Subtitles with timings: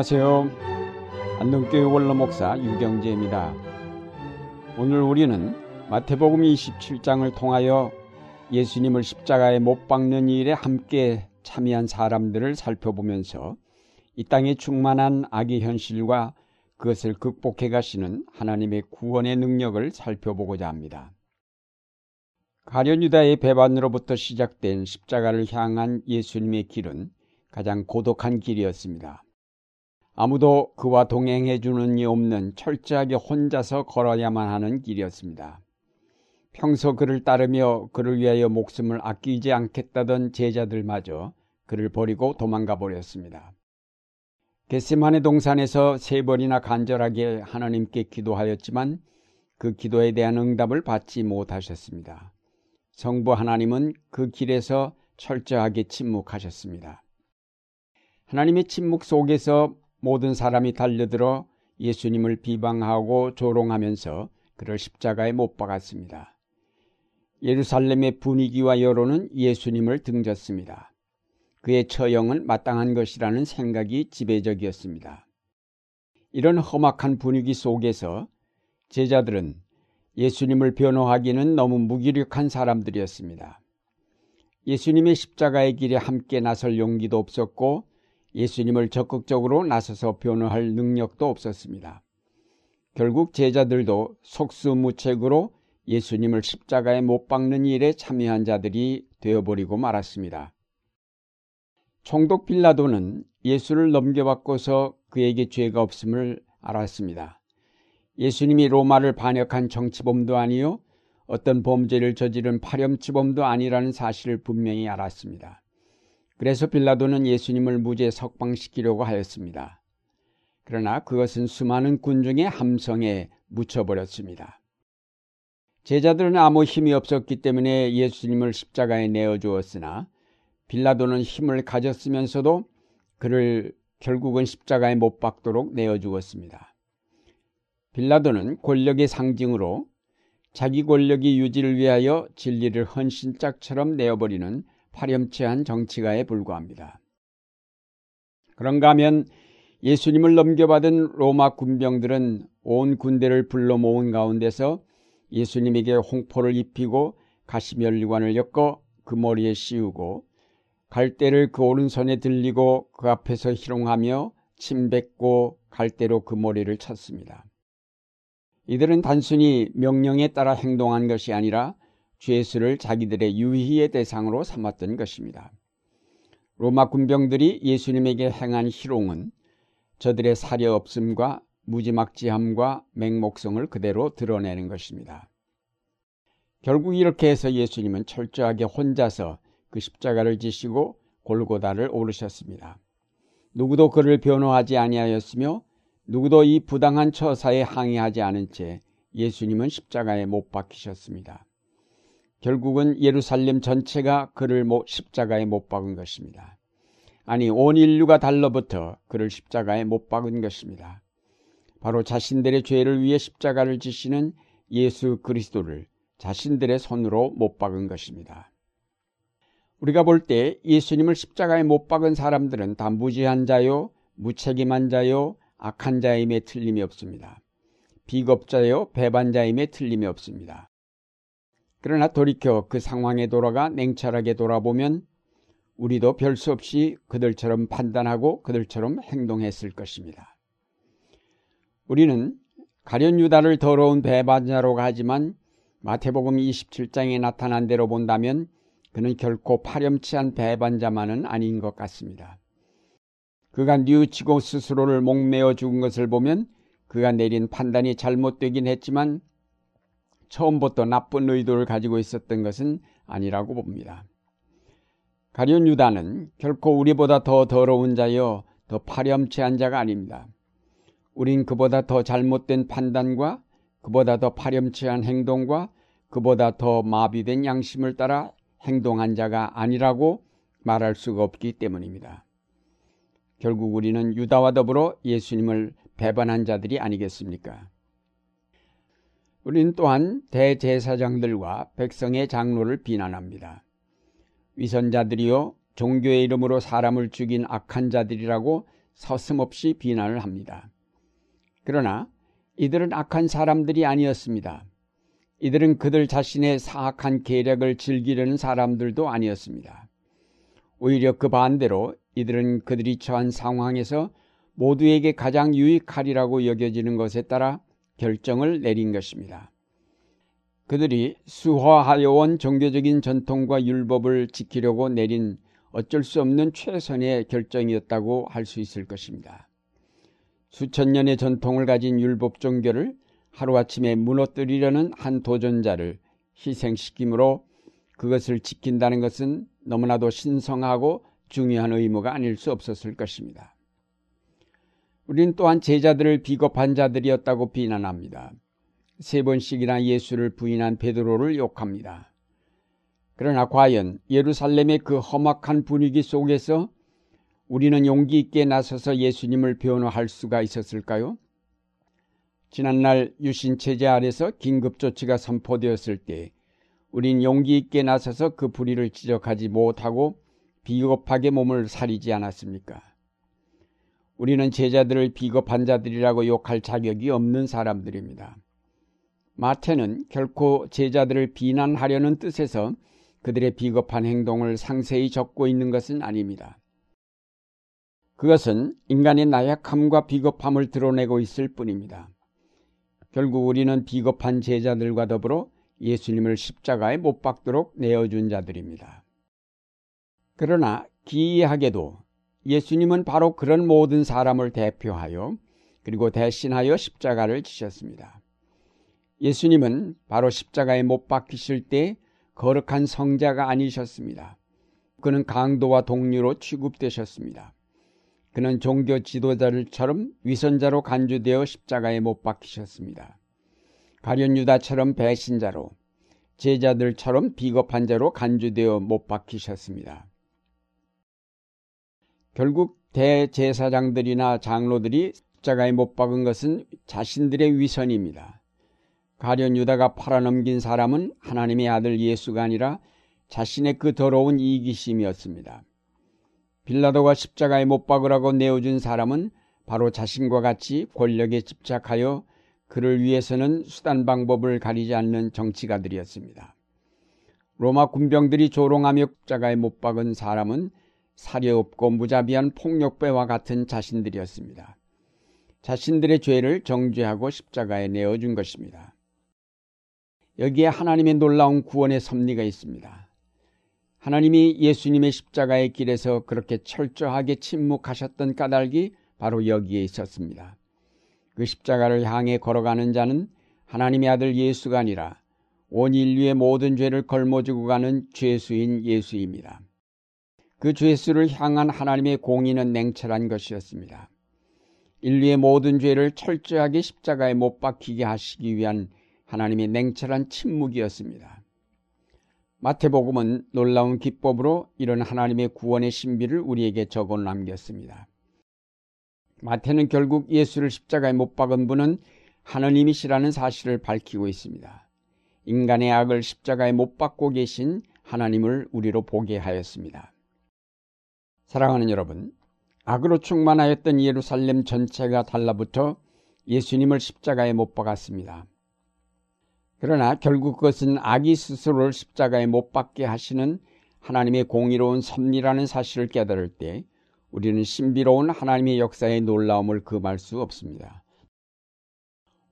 [0.00, 0.50] 안녕하세요.
[1.40, 3.54] 안동교회 원로목사 유경재입니다.
[4.78, 5.54] 오늘 우리는
[5.90, 7.92] 마태복음 27장을 통하여
[8.50, 13.56] 예수님을 십자가에 못 박는 일에 함께 참여한 사람들을 살펴보면서
[14.16, 16.32] 이 땅의 충만한 악의 현실과
[16.78, 21.12] 그것을 극복해 가시는 하나님의 구원의 능력을 살펴보고자 합니다.
[22.64, 27.10] 가련 유다의 배반으로부터 시작된 십자가를 향한 예수님의 길은
[27.50, 29.24] 가장 고독한 길이었습니다.
[30.14, 35.60] 아무도 그와 동행해 주는 이 없는 철저하게 혼자서 걸어야만 하는 길이었습니다.
[36.52, 41.32] 평소 그를 따르며 그를 위하여 목숨을 아끼지 않겠다던 제자들마저
[41.66, 43.52] 그를 버리고 도망가 버렸습니다.
[44.68, 49.00] 겟세만의 동산에서 세 번이나 간절하게 하나님께 기도하였지만
[49.58, 52.32] 그 기도에 대한 응답을 받지 못하셨습니다.
[52.92, 57.02] 성부 하나님은 그 길에서 철저하게 침묵하셨습니다.
[58.26, 61.46] 하나님의 침묵 속에서 모든 사람이 달려들어
[61.78, 66.36] 예수님을 비방하고 조롱하면서 그를 십자가에 못 박았습니다.
[67.42, 70.92] 예루살렘의 분위기와 여론은 예수님을 등졌습니다.
[71.62, 75.26] 그의 처형은 마땅한 것이라는 생각이 지배적이었습니다.
[76.32, 78.28] 이런 험악한 분위기 속에서
[78.88, 79.54] 제자들은
[80.16, 83.60] 예수님을 변호하기는 너무 무기력한 사람들이었습니다.
[84.66, 87.84] 예수님의 십자가의 길에 함께 나설 용기도 없었고
[88.34, 92.02] 예수님을 적극적으로 나서서 변호할 능력도 없었습니다.
[92.94, 95.52] 결국 제자들도 속수무책으로
[95.88, 100.52] 예수님을 십자가에 못 박는 일에 참여한 자들이 되어버리고 말았습니다.
[102.02, 107.40] 총독 빌라도는 예수를 넘겨받고서 그에게 죄가 없음을 알았습니다.
[108.18, 110.80] 예수님이 로마를 반역한 정치범도 아니요
[111.26, 115.59] 어떤 범죄를 저지른 파렴치범도 아니라는 사실을 분명히 알았습니다.
[116.40, 119.82] 그래서 빌라도는 예수님을 무죄 석방시키려고 하였습니다.
[120.64, 124.58] 그러나 그것은 수많은 군중의 함성에 묻혀버렸습니다.
[125.84, 130.08] 제자들은 아무 힘이 없었기 때문에 예수님을 십자가에 내어 주었으나
[130.68, 132.64] 빌라도는 힘을 가졌으면서도
[133.18, 136.74] 그를 결국은 십자가에 못 박도록 내어 주었습니다.
[137.92, 139.84] 빌라도는 권력의 상징으로
[140.54, 147.00] 자기 권력의 유지를 위하여 진리를 헌신짝처럼 내어버리는 파렴치한 정치가에 불과합니다.
[148.56, 149.26] 그런가 하면
[149.82, 154.82] 예수님을 넘겨받은 로마 군병들은 온 군대를 불러 모은 가운데서
[155.32, 160.24] 예수님에게 홍포를 입히고 가시면류관을 엮어 그 머리에 씌우고
[160.90, 167.46] 갈대를 그 오른손에 들리고 그 앞에서 희롱하며 침 뱉고 갈대로 그 머리를 쳤습니다.
[168.66, 171.74] 이들은 단순히 명령에 따라 행동한 것이 아니라
[172.20, 175.50] 죄수를 자기들의 유희의 대상으로 삼았던 것입니다.
[176.56, 179.32] 로마 군병들이 예수님에게 행한 희롱은
[179.98, 185.30] 저들의 사려 없음과 무지막지함과 맹목성을 그대로 드러내는 것입니다.
[186.62, 189.38] 결국 이렇게 해서 예수님은 철저하게 혼자서
[189.70, 192.78] 그 십자가를 지시고 골고다를 오르셨습니다.
[193.54, 195.62] 누구도 그를 변호하지 아니하였으며
[196.06, 198.82] 누구도 이 부당한 처사에 항의하지 않은 채
[199.14, 201.46] 예수님은 십자가에 못 박히셨습니다.
[202.40, 206.58] 결국은 예루살렘 전체가 그를 십자가에 못 박은 것입니다.
[207.24, 211.02] 아니 온 인류가 달러부터 그를 십자가에 못 박은 것입니다.
[211.80, 214.32] 바로 자신들의 죄를 위해 십자가를 지시는
[214.70, 215.86] 예수 그리스도를
[216.18, 218.50] 자신들의 손으로 못 박은 것입니다.
[219.80, 226.40] 우리가 볼 때 예수님을 십자가에 못 박은 사람들은 다 무지한 자요, 무책임한 자요, 악한 자임에
[226.40, 227.40] 틀림이 없습니다.
[228.06, 230.69] 비겁자요, 배반자임에 틀림이 없습니다.
[231.80, 235.06] 그러나 돌이켜 그 상황에 돌아가 냉철하게 돌아보면
[235.76, 240.36] 우리도 별 수 없이 그들처럼 판단하고 그들처럼 행동했을 것입니다.
[241.88, 242.34] 우리는
[242.84, 245.34] 가련 유다를 더러운 배반자로 하지만
[245.80, 248.46] 마태복음 27장에 나타난 대로 본다면
[248.92, 252.38] 그는 결코 파렴치한 배반자만은 아닌 것 같습니다.
[253.52, 256.46] 그가 뉘우치고 스스로를 목매어 죽은 것을 보면
[256.88, 259.20] 그가 내린 판단이 잘못되긴 했지만
[260.30, 264.04] 처음부터 나쁜 의도를 가지고 있었던 것은 아니라고 봅니다.
[265.32, 270.26] 가련 유다는 결코 우리보다 더 더러운 자여 더 파렴치한 자가 아닙니다.
[271.14, 273.42] 우린 그보다 더 잘못된 판단과
[273.82, 275.70] 그보다 더 파렴치한 행동과
[276.08, 278.32] 그보다 더 마비된 양심을 따라
[278.62, 280.24] 행동한 자가 아니라고
[280.62, 282.24] 말할 수가 없기 때문입니다.
[283.38, 287.68] 결국 우리는 유다와 더불어 예수님을 배반한 자들이 아니겠습니까?
[289.42, 293.64] 우리는 또한 대제사장들과 백성의 장로를 비난합니다.
[294.56, 300.68] 위선자들이요 종교의 이름으로 사람을 죽인 악한 자들이라고 서슴없이 비난을 합니다.
[301.64, 302.06] 그러나
[302.56, 304.64] 이들은 악한 사람들이 아니었습니다.
[305.38, 309.88] 이들은 그들 자신의 사악한 계략을 즐기려는 사람들도 아니었습니다.
[310.78, 314.10] 오히려 그 반대로 이들은 그들이 처한 상황에서
[314.52, 317.60] 모두에게 가장 유익하리라고 여겨지는 것에 따라
[318.00, 319.52] 결정을 내린 것입니다.
[320.66, 325.36] 그들이 수화하여 온 종교적인 전통과 율법을 지키려고 내린
[325.70, 329.48] 어쩔 수 없는 최선의 결정이었다고 할 수 있을 것입니다.
[330.48, 332.96] 수천 년의 전통을 가진 율법 종교를
[333.32, 335.98] 하루아침에 무너뜨리려는 한 도전자를
[336.34, 337.44] 희생시킴으로
[337.98, 343.54] 그것을 지킨다는 것은 너무나도 신성하고 중요한 의무가 아닐 수 없었을 것입니다.
[345.10, 348.30] 우리는 또한 제자들을 비겁한 자들이었다고 비난합니다.
[349.00, 352.12] 세 번씩이나 예수를 부인한 베드로를 욕합니다.
[353.16, 356.68] 그러나 과연 예루살렘의 그 험악한 분위기 속에서
[357.48, 361.18] 우리는 용기 있게 나서서 예수님을 변호할 수가 있었을까요?
[362.50, 366.30] 지난날 유신 체제 아래서 긴급 조치가 선포되었을 때
[366.92, 370.22] 우린 용기 있게 나서서 그 불의를 지적하지 못하고
[370.62, 372.89] 비겁하게 몸을 사리지 않았습니까?
[374.20, 378.36] 우리는 제자들을 비겁한 자들이라고 욕할 자격이 없는 사람들입니다.
[379.32, 382.74] 마태는 결코 제자들을 비난하려는 뜻에서
[383.22, 386.58] 그들의 비겁한 행동을 상세히 적고 있는 것은 아닙니다.
[388.16, 392.10] 그것은 인간의 나약함과 비겁함을 드러내고 있을 뿐입니다.
[393.12, 395.48] 결국 우리는 비겁한 제자들과 더불어
[395.80, 399.02] 예수님을 십자가에 못 박도록 내어준 자들입니다.
[400.36, 402.09] 그러나 기이하게도
[402.46, 405.36] 예수님은 바로 그런 모든 사람을 대표하여
[405.82, 408.20] 그리고 대신하여 십자가를 지셨습니다.
[409.20, 411.96] 예수님은 바로 십자가에 못 박히실 때
[412.34, 414.38] 거룩한 성자가 아니셨습니다.
[415.02, 417.54] 그는 강도와 동료로 취급되셨습니다.
[418.32, 423.18] 그는 종교 지도자들처럼 위선자로 간주되어 십자가에 못 박히셨습니다.
[424.00, 425.70] 가련 유다처럼 배신자로
[426.38, 430.09] 제자들처럼 비겁한 자로 간주되어 못 박히셨습니다.
[432.40, 438.40] 결국 대제사장들이나 장로들이 십자가에 못 박은 것은 자신들의 위선입니다.
[439.18, 442.78] 가련 유다가 팔아넘긴 사람은 하나님의 아들 예수가 아니라
[443.28, 445.64] 자신의 그 더러운 이기심이었습니다.
[446.64, 449.30] 빌라도가 십자가에 못 박으라고 내어준 사람은
[449.66, 452.24] 바로 자신과 같이 권력에 집착하여
[452.68, 456.56] 그를 위해서는 수단 방법을 가리지 않는 정치가들이었습니다.
[457.58, 460.70] 로마 군병들이 조롱하며 십자가에 못 박은 사람은
[461.20, 464.76] 사려 없고 무자비한 폭력배와 같은 자신들이었습니다.
[465.60, 468.94] 자신들의 죄를 정죄하고 십자가에 내어준 것입니다.
[470.38, 473.06] 여기에 하나님의 놀라운 구원의 섭리가 있습니다.
[473.98, 480.56] 하나님이 예수님의 십자가의 길에서 그렇게 철저하게 침묵하셨던 까닭이 바로 여기에 있었습니다.
[481.34, 483.28] 그 십자가를 향해 걸어가는 자는
[483.66, 485.20] 하나님의 아들 예수가 아니라
[485.68, 489.60] 온 인류의 모든 죄를 걸머지고 가는 죄수인 예수입니다.
[490.60, 494.10] 그 죄수를 향한 하나님의 공의는 냉철한 것이었습니다.
[495.00, 498.90] 인류의 모든 죄를 철저하게 십자가에 못 박히게 하시기 위한
[499.24, 501.42] 하나님의 냉철한 침묵이었습니다.
[502.58, 508.06] 마태복음은 놀라운 기법으로 이런 하나님의 구원의 신비를 우리에게 적어 남겼습니다.
[509.40, 511.96] 마태는 결국 예수를 십자가에 못 박은 분은
[512.42, 514.88] 하나님이시라는 사실을 밝히고 있습니다.
[515.46, 520.12] 인간의 악을 십자가에 못 박고 계신 하나님을 우리로 보게 하였습니다.
[521.50, 522.30] 사랑하는 여러분,
[522.84, 525.96] 악으로 충만하였던 예루살렘 전체가 달라붙어
[526.46, 528.46] 예수님을 십자가에 못 박았습니다.
[529.80, 533.58] 그러나 결국 그것은 악이 스스로를 십자가에 못 박게 하시는
[533.98, 536.84] 하나님의 공의로운 섭리라는 사실을 깨달을 때
[537.32, 541.02] 우리는 신비로운 하나님의 역사의 놀라움을 금할 수 없습니다.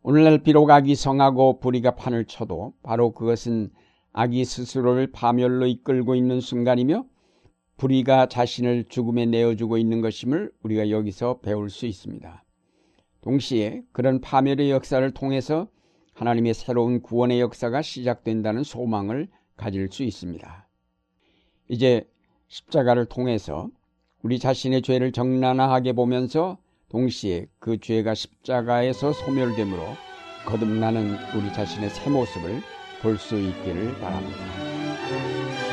[0.00, 3.68] 오늘날 비록 악이 성하고 불의가 판을 쳐도 바로 그것은
[4.14, 7.04] 악이 스스로를 파멸로 이끌고 있는 순간이며
[7.76, 12.42] 불의가 자신을 죽음에 내어주고 있는 것임을 우리가 여기서 배울 수 있습니다.
[13.20, 15.68] 동시에 그런 파멸의 역사를 통해서
[16.14, 20.68] 하나님의 새로운 구원의 역사가 시작된다는 소망을 가질 수 있습니다.
[21.68, 22.08] 이제
[22.48, 23.68] 십자가를 통해서
[24.22, 29.82] 우리 자신의 죄를 정난하게 보면서 동시에 그 죄가 십자가에서 소멸되므로
[30.46, 32.62] 거듭나는 우리 자신의 새 모습을
[33.02, 35.65] 볼 수 있기를 바랍니다.